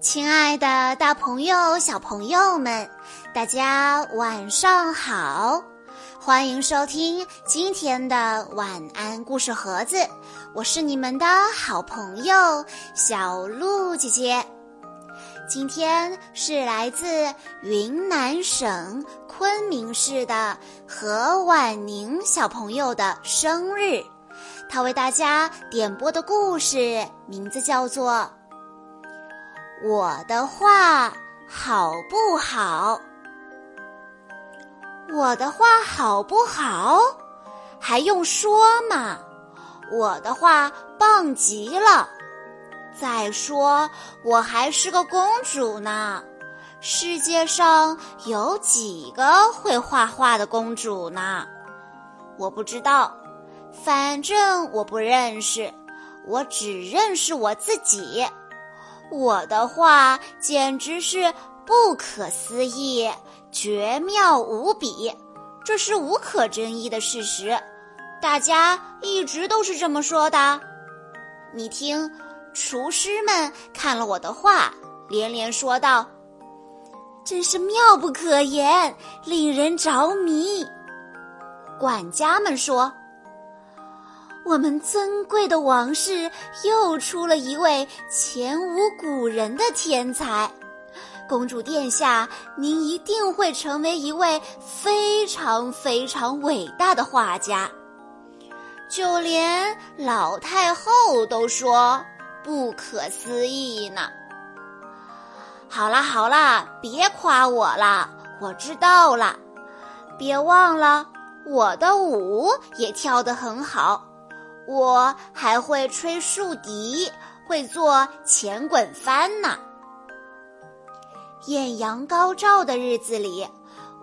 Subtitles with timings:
[0.00, 2.88] 亲爱的，大朋友、小朋友们，
[3.34, 5.60] 大家晚上好！
[6.20, 9.96] 欢迎收听今天的晚安故事盒子，
[10.54, 14.46] 我是你们的好朋友小鹿姐姐。
[15.48, 20.56] 今天是来自云南省昆明市的
[20.86, 24.00] 何婉宁小朋友的生日，
[24.70, 28.30] 他为大家点播的故事名字叫做。
[29.80, 31.12] 我的画
[31.46, 33.00] 好不好？
[35.12, 37.00] 我的画好不好？
[37.78, 39.18] 还用说吗？
[39.92, 42.08] 我的画棒极了。
[43.00, 43.88] 再说，
[44.24, 46.24] 我还是个公主呢。
[46.80, 51.46] 世界上有几个会画画的公主呢？
[52.36, 53.16] 我不知道，
[53.84, 55.72] 反正我不认识，
[56.26, 58.26] 我只认识我自己。
[59.10, 61.32] 我的画简直是
[61.64, 63.10] 不可思议，
[63.50, 65.12] 绝妙无比，
[65.64, 67.58] 这是无可争议的事实，
[68.20, 70.60] 大家一直都是这么说的。
[71.54, 72.10] 你听，
[72.52, 74.72] 厨师们看了我的画，
[75.08, 76.06] 连连说道
[77.24, 78.94] ：“真是妙不可言，
[79.24, 80.66] 令人着迷。”
[81.80, 82.92] 管家们说。
[84.48, 86.30] 我们尊贵的王室
[86.64, 90.50] 又出了一位前无古人的天才，
[91.28, 97.68] 公主殿下，您一定会成为一位非常非常伟大的画家。
[98.88, 102.02] 就连老太后都说
[102.42, 104.08] 不可思议呢。
[105.68, 108.08] 好啦好啦，别夸我了，
[108.40, 109.36] 我知道了。
[110.18, 111.06] 别忘了，
[111.44, 114.07] 我的舞也跳得很好。
[114.68, 117.10] 我还会吹竖笛，
[117.46, 119.58] 会做前滚翻呢。
[121.46, 123.48] 艳阳高照的日子里，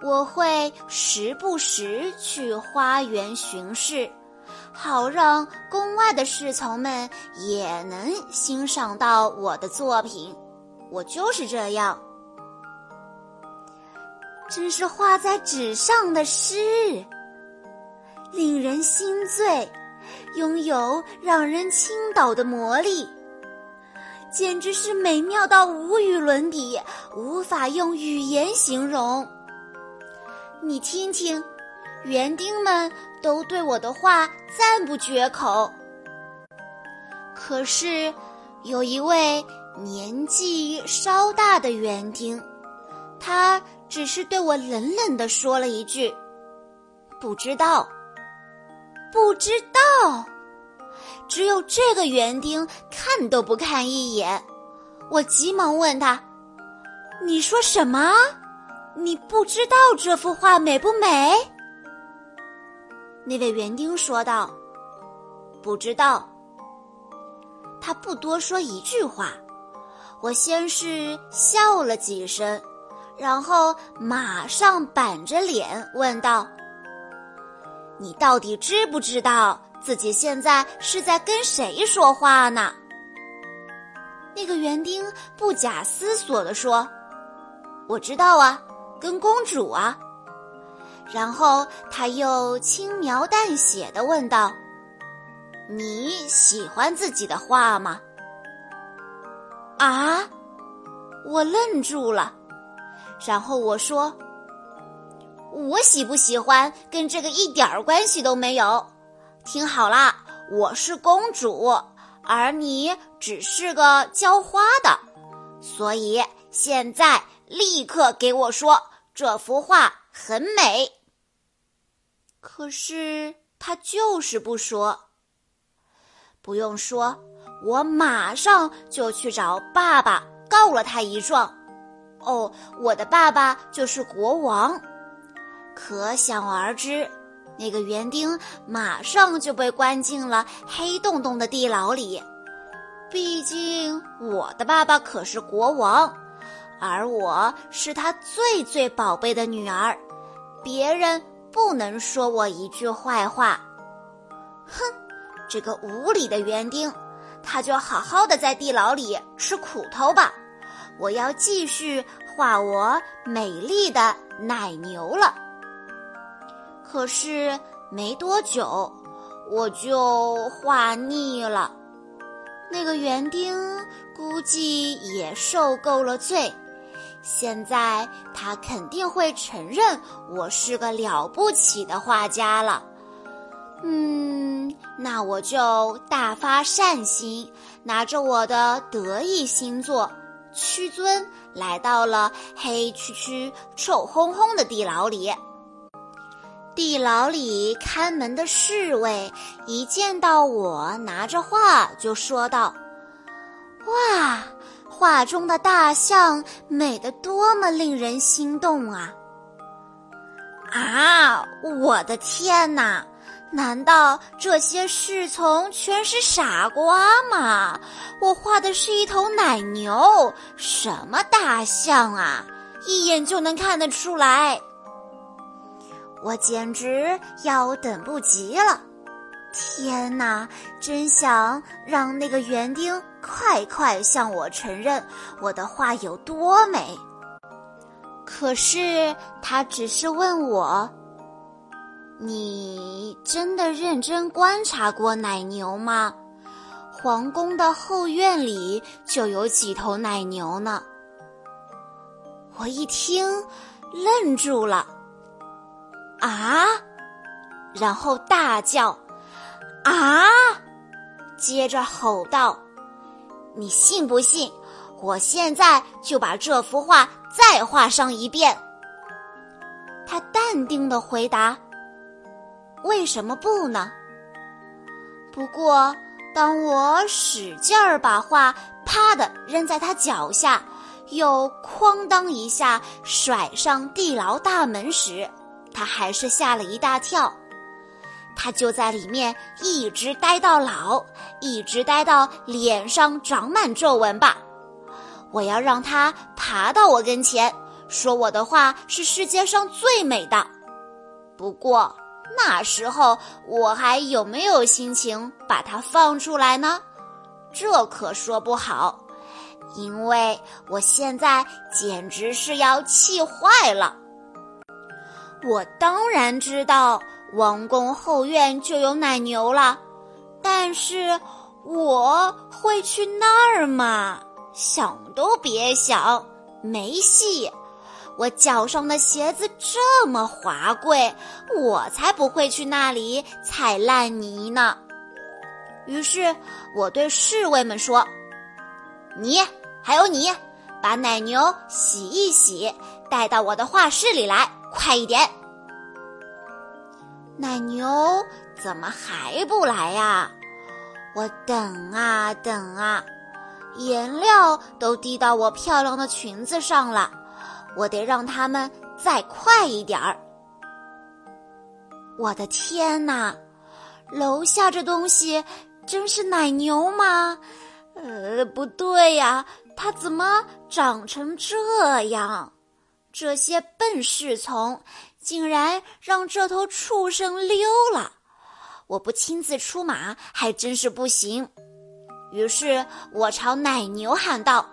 [0.02, 4.10] 我会时不时去花园巡视，
[4.74, 7.08] 好让宫外的侍从们
[7.38, 10.36] 也能欣赏到我的作品。
[10.90, 12.00] 我就是这样，
[14.50, 17.06] 真是画在纸上的诗，
[18.32, 19.70] 令人心醉。
[20.36, 23.08] 拥有让人倾倒的魔力，
[24.32, 26.80] 简直是美妙到无与伦比，
[27.16, 29.28] 无法用语言形容。
[30.62, 31.44] 你听听，
[32.04, 35.72] 园丁们都对我的话赞不绝口。
[37.34, 38.14] 可是，
[38.64, 39.46] 有一位
[39.78, 42.42] 年纪稍大的园丁，
[43.20, 46.14] 他只是对我冷冷地说了一句
[47.22, 47.88] ：“不知道。”
[49.16, 50.26] 不知道，
[51.26, 54.44] 只有这个园丁看都不看一眼。
[55.10, 56.22] 我急忙问他
[57.26, 58.12] ：“你说什么？
[58.94, 61.34] 你不知道这幅画美不美？”
[63.24, 64.50] 那位园丁说道
[65.64, 66.28] ：“不知道。”
[67.80, 69.30] 他不多说一句话。
[70.20, 72.62] 我先是笑了几声，
[73.18, 76.46] 然后马上板着脸问道。
[77.98, 82.74] 你到底知不知道自己现在是在跟谁说话呢？
[84.36, 85.04] 那个园丁
[85.38, 86.86] 不假思索地说
[87.88, 88.62] ：“我知道啊，
[89.00, 89.98] 跟公主啊。”
[91.10, 94.52] 然后他又轻描淡写的问道
[95.70, 98.00] ：“你喜欢自己的画吗？”
[99.80, 100.28] 啊！
[101.26, 102.34] 我愣住了，
[103.26, 104.14] 然后我说。
[105.56, 108.86] 我喜不喜欢跟这个一点儿关系都没有。
[109.46, 110.14] 听好啦，
[110.52, 111.74] 我是公主，
[112.24, 115.00] 而你只是个浇花的，
[115.62, 116.22] 所以
[116.52, 118.84] 现在立刻给我说
[119.14, 120.92] 这幅画很美。
[122.42, 125.00] 可是他就是不说。
[126.42, 127.18] 不用说，
[127.66, 131.56] 我马上就去找爸爸告了他一状。
[132.20, 132.52] 哦，
[132.82, 134.82] 我的爸爸就是国王。
[135.76, 137.08] 可想而知，
[137.60, 142.24] 那个园丁马上就被关进了黑洞洞的地牢里。
[143.12, 146.12] 毕竟我的爸爸可是国王，
[146.80, 149.98] 而我是他最最宝贝的女儿，
[150.64, 153.60] 别人不能说我一句坏话。
[154.66, 154.82] 哼，
[155.48, 156.92] 这个无理的园丁，
[157.44, 160.34] 他就好好的在地牢里吃苦头吧。
[160.98, 165.36] 我要继续画我美丽的奶牛了。
[166.96, 167.60] 可是
[167.90, 168.90] 没多久，
[169.52, 171.70] 我就画腻了。
[172.72, 173.54] 那个园丁
[174.16, 176.54] 估计也受够了罪，
[177.22, 180.00] 现在他肯定会承认
[180.38, 182.82] 我是个了不起的画家了。
[183.84, 187.52] 嗯，那我就大发善心，
[187.84, 190.10] 拿着我的得意星座
[190.54, 195.30] 屈尊，来到了黑黢黢、臭烘烘的地牢里。
[196.76, 199.32] 地牢里看门的侍卫
[199.66, 202.76] 一见到我拿着画，就说道
[203.88, 204.44] ：“哇，
[204.90, 209.14] 画中的大象美得多么令人心动啊！”
[210.72, 211.46] 啊，
[211.82, 213.06] 我的天哪！
[213.52, 217.80] 难道这些侍从全是傻瓜吗？
[218.20, 222.44] 我画的是一头奶牛，什么大象啊？
[222.86, 224.60] 一眼就能看得出来。
[226.26, 228.82] 我简直要等不及了！
[229.54, 230.50] 天哪，
[230.80, 235.06] 真想让那个园丁快快向我承认
[235.40, 236.98] 我的画有多美。
[238.26, 240.90] 可是他只是问我。
[242.18, 246.12] 你真的认真观察过奶牛吗？
[246.92, 250.82] 皇宫的后院里就有几头奶牛呢。
[252.58, 253.24] 我一听，
[253.94, 254.88] 愣住了。
[256.20, 256.66] 啊！
[257.74, 258.98] 然后大叫
[259.84, 260.26] ：“啊！”
[261.38, 262.58] 接着吼道
[263.56, 264.52] ：“你信不信？
[265.02, 268.58] 我现在就把这幅画再画上一遍。”
[270.08, 271.58] 他淡定的回答。
[272.84, 273.92] 为什么不呢？
[275.34, 275.94] 不过，
[276.34, 280.62] 当我使劲儿把画啪的扔在他脚下，
[281.10, 285.30] 又哐当一下甩上地牢大门时，
[285.76, 287.32] 他还是吓了一大跳。
[288.36, 291.06] 他就在里面一直待到老，
[291.42, 294.38] 一直待到脸上长满皱纹吧。
[295.32, 297.54] 我要让他爬到我跟前，
[297.90, 300.48] 说我的画是世界上最美的。
[301.38, 301.96] 不过。
[302.38, 306.82] 那时候我还有没有心情把它放出来呢？
[307.54, 309.00] 这可说不好，
[309.78, 310.38] 因为
[310.68, 313.96] 我现在简直是要气坏了。
[315.46, 317.02] 我当然知道
[317.34, 319.80] 王宫后院就有奶牛了，
[320.42, 321.20] 但是
[321.64, 324.20] 我会去那儿吗？
[324.54, 326.26] 想都别想，
[326.62, 327.52] 没戏。
[328.18, 331.14] 我脚上的鞋子这么华贵，
[331.60, 334.78] 我才不会去那里踩烂泥呢。
[335.86, 336.34] 于是
[336.76, 338.08] 我对侍卫们说
[339.20, 339.40] ：“你
[339.84, 340.32] 还有你，
[340.82, 342.74] 把奶牛洗一洗，
[343.10, 345.30] 带到我的画室里来，快一点！”
[347.38, 347.88] 奶牛
[348.62, 350.32] 怎么还不来呀？
[351.16, 353.04] 我等啊等啊，
[353.78, 357.12] 颜料都滴到我漂亮的裙子上了。
[357.78, 360.18] 我得让他们再快一点儿！
[362.18, 363.36] 我的天哪，
[364.12, 365.44] 楼下这东西
[365.86, 367.38] 真是奶牛吗？
[367.96, 372.52] 呃，不对呀，它怎么长成这样？
[373.18, 374.82] 这些笨侍从
[375.22, 378.12] 竟然让这头畜生溜了！
[378.88, 381.48] 我不亲自出马还真是不行。
[382.34, 384.66] 于是我朝奶牛喊道：“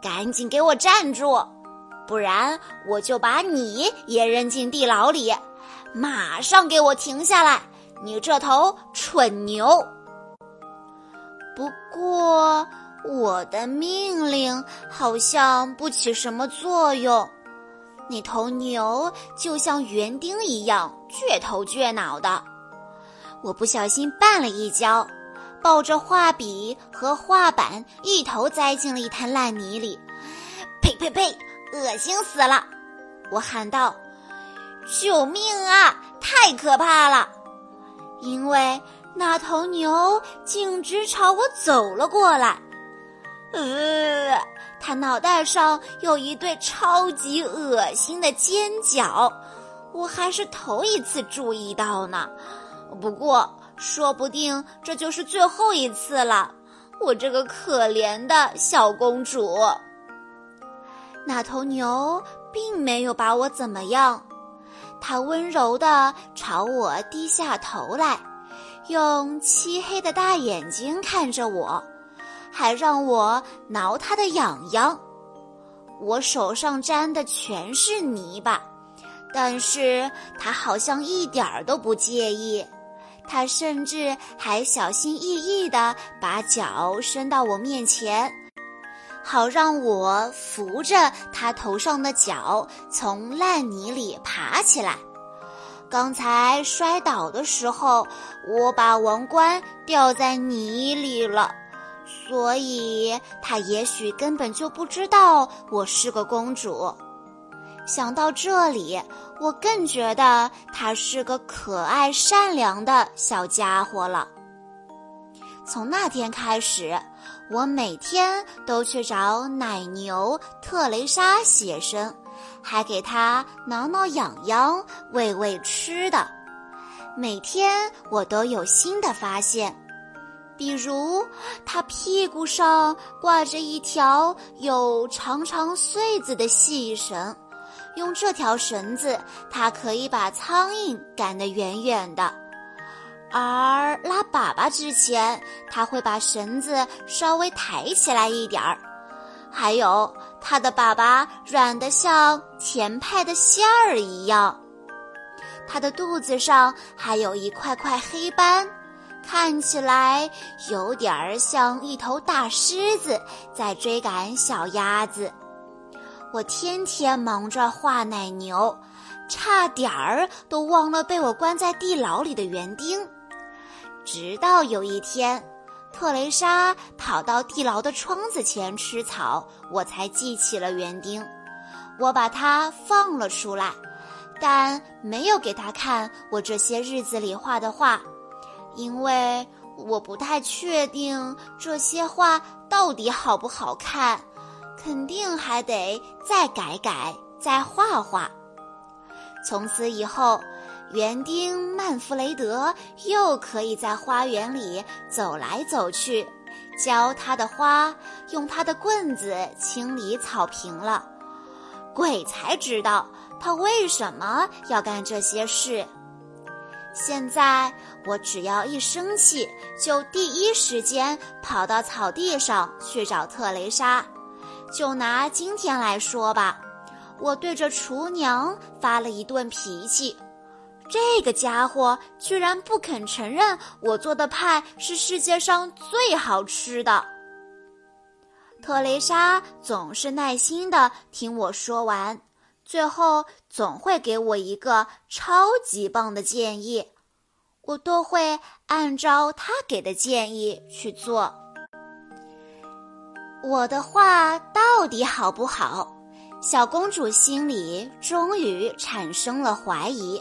[0.00, 1.38] 赶紧给我站住！”
[2.08, 5.30] 不然我就把你也扔进地牢里！
[5.92, 7.60] 马上给我停下来，
[8.02, 9.86] 你这头蠢牛！
[11.54, 12.66] 不过
[13.06, 17.28] 我的命令好像不起什么作用，
[18.08, 22.42] 那头牛就像园丁一样倔头倔脑的。
[23.42, 25.06] 我不小心绊了一跤，
[25.62, 29.98] 抱着画笔和画板一头栽进了一滩烂泥里。
[30.82, 31.36] 呸呸呸！
[31.72, 32.64] 恶心死了！
[33.30, 33.94] 我喊道
[35.00, 35.96] ：“救命啊！
[36.20, 37.28] 太可怕了！
[38.20, 38.80] 因为
[39.14, 42.58] 那头牛径直朝我走了过来。
[43.54, 44.38] 呃，
[44.80, 49.32] 它脑袋上有一对超级恶心的尖角，
[49.92, 52.28] 我还是头一次注意到呢。
[53.00, 56.50] 不过，说不定这就是最后一次了。
[57.00, 59.56] 我这个可怜的小公主。”
[61.26, 64.22] 那头牛并没有把我怎么样，
[65.00, 68.18] 它温柔地朝我低下头来，
[68.88, 71.82] 用漆黑的大眼睛看着我，
[72.54, 74.98] 还让我挠它的痒痒。
[76.00, 78.62] 我手上沾的全是泥巴，
[79.32, 82.64] 但是它好像一点儿都不介意。
[83.26, 88.30] 他甚至还小心翼翼地把脚伸到我面前，
[89.22, 94.96] 好让我扶着他头上的脚从烂泥里爬起来。
[95.88, 98.06] 刚才摔倒的时候，
[98.46, 101.50] 我把王冠掉在泥里了，
[102.04, 106.94] 所以他也许根本就不知道我是个公主。
[107.86, 109.00] 想到这里，
[109.40, 114.26] 我更觉得他是个可爱善良的小家伙了。
[115.66, 116.98] 从那天开始，
[117.50, 122.14] 我每天都去找奶牛特蕾莎写生，
[122.62, 124.82] 还给她挠挠痒痒、
[125.12, 126.26] 喂喂吃的。
[127.16, 129.74] 每天我都有新的发现，
[130.56, 131.26] 比如
[131.64, 137.34] 她屁股上挂着一条有长长穗子的细绳。
[137.96, 139.20] 用这条绳子，
[139.50, 142.24] 它可以把苍蝇赶得远远的；
[143.30, 148.76] 而拉粑粑之前，它会把绳子稍微抬起来一点儿。
[149.48, 154.60] 还有，它的粑粑软得像甜派的馅儿一样。
[155.68, 158.68] 它的肚子上还有一块块黑斑，
[159.26, 160.30] 看起来
[160.70, 163.20] 有点儿像一头大狮子
[163.52, 165.32] 在追赶小鸭子。
[166.32, 168.76] 我天天忙着画奶牛，
[169.28, 173.06] 差点儿都忘了被我关在地牢里的园丁。
[174.04, 175.42] 直到有一天，
[175.92, 181.24] 特蕾莎跑到地牢的窗子前吃草，我才记起了园丁。
[181.98, 183.70] 我把它放了出来，
[184.40, 188.00] 但没有给他看我这些日子里画的画，
[188.74, 194.20] 因为我不太确定这些画到底好不好看。
[194.76, 198.30] 肯定还得再改改，再画画。
[199.46, 200.38] 从此以后，
[200.92, 202.74] 园丁曼弗雷德
[203.06, 206.28] 又可以在花园里走来走去，
[206.78, 207.94] 浇他的花，
[208.30, 211.02] 用他的棍子清理草坪了。
[211.94, 213.06] 鬼才知道
[213.40, 215.86] 他为什么要干这些事。
[216.94, 217.70] 现在
[218.06, 219.48] 我只要一生气，
[219.78, 224.04] 就第一时间跑到草地上去找特蕾莎。
[224.72, 226.60] 就拿今天来说吧，
[227.18, 230.16] 我对着厨娘发了一顿脾气，
[230.88, 237.04] 这个家伙居然不肯承认我做的派是世界上最好吃的。
[238.62, 242.18] 特蕾莎总是耐心的听我说完，
[242.64, 246.88] 最后总会给我一个超级棒的建议，
[247.62, 251.32] 我都会按照他给的建议去做。
[253.44, 255.94] 我的画到底好不好？
[256.42, 260.20] 小公主心里终于产生了怀疑。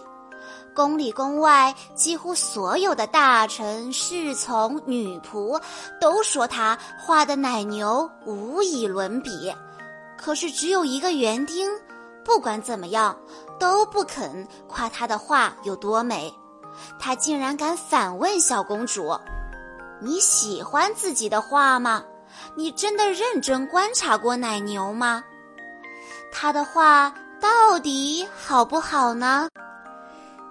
[0.76, 5.60] 宫里宫外，几乎所有的大臣、侍从、女仆
[6.00, 9.52] 都说她画的奶牛无以伦比。
[10.20, 11.68] 可是只有一个园丁，
[12.24, 13.18] 不管怎么样
[13.60, 16.34] 都不肯夸她的画有多美。
[16.98, 19.16] 他竟然敢反问小公主
[20.02, 22.04] ：“你喜欢自己的画吗？”
[22.56, 25.24] 你真的认真观察过奶牛吗？
[26.32, 29.48] 他的画到底好不好呢？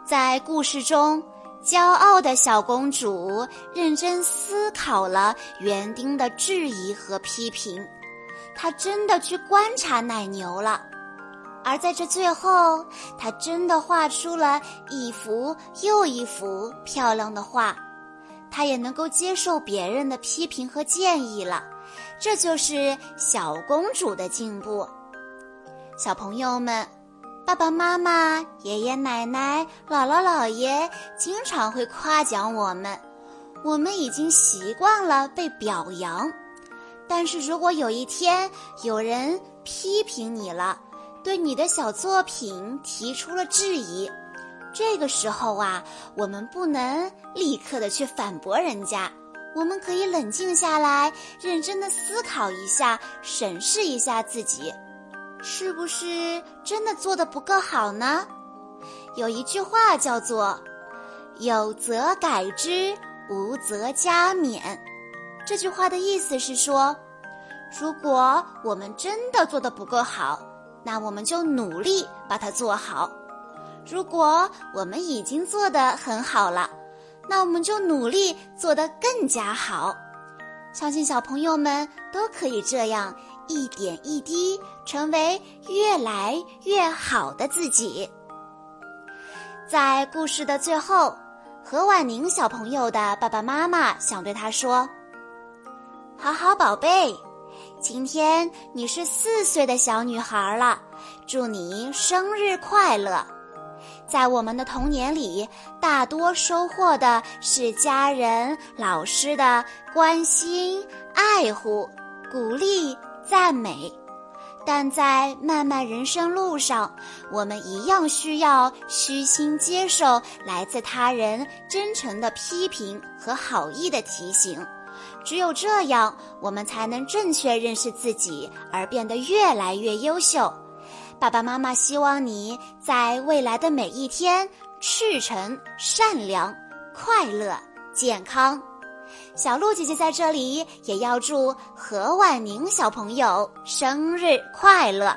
[0.06, 1.20] 在故事中，
[1.64, 7.84] 骄傲的小公主认真思考了园丁的质疑和批评，
[8.54, 10.82] 她真的去观察奶牛了。
[11.64, 12.84] 而在这最后，
[13.16, 17.76] 她真的画出了一幅又一幅漂亮的画，
[18.50, 21.64] 她也能够接受别人的批评和建议了。
[22.18, 24.88] 这就是小公主的进步。
[25.96, 26.86] 小朋友们，
[27.44, 30.88] 爸爸妈妈、爷爷奶奶、姥姥姥爷
[31.18, 32.98] 经常会夸奖我们，
[33.62, 36.32] 我们已经习惯了被表扬。
[37.08, 38.50] 但是如果有一天
[38.82, 40.78] 有人批评你了，
[41.24, 44.10] 对你的小作品提出了质疑，
[44.72, 45.82] 这个时候啊，
[46.16, 49.10] 我们不能立刻的去反驳人家。
[49.54, 54.72] 我们可以冷静下来，认真的思考一下，审视一下自己，
[55.42, 58.26] 是不是真的做的不够好呢？
[59.14, 60.58] 有一句话叫做
[61.38, 62.96] “有则改之，
[63.28, 64.58] 无则加勉”。
[65.46, 66.96] 这句话的意思是说，
[67.78, 70.40] 如果我们真的做的不够好，
[70.84, 73.08] 那我们就努力把它做好；
[73.90, 76.68] 如果我们已经做得很好了，
[77.28, 79.94] 那我们就努力做得更加好，
[80.72, 83.14] 相信小朋友们都可以这样
[83.46, 86.34] 一点一滴成为越来
[86.64, 88.10] 越好的自己。
[89.68, 91.16] 在故事的最后，
[91.64, 94.88] 何婉宁小朋友的爸爸妈妈想对他说
[96.18, 97.14] ：“好好宝贝，
[97.82, 100.80] 今天你是四岁的小女孩了，
[101.26, 103.26] 祝你生日快乐！
[104.06, 105.48] 在我们的童年里，
[105.80, 111.90] 大多收获的是家人、老师的关心、爱护、
[112.30, 112.96] 鼓励、
[113.28, 113.92] 赞美。”
[114.64, 116.94] 但在漫漫人生路上，
[117.32, 124.64] 我们一样需要虚心接受来自他人真诚的批评和好意的提醒。
[125.24, 130.52] 只有这样，我们才能正确认识自己，而变得越来越优秀。
[131.18, 134.48] 爸爸妈妈希望你在未来的每一天
[134.80, 136.54] 赤诚、善良、
[136.92, 137.56] 快乐、
[137.94, 138.60] 健康。
[139.34, 145.16] 小鹿姐姐在这里也要祝何婉宁小朋友生日快乐！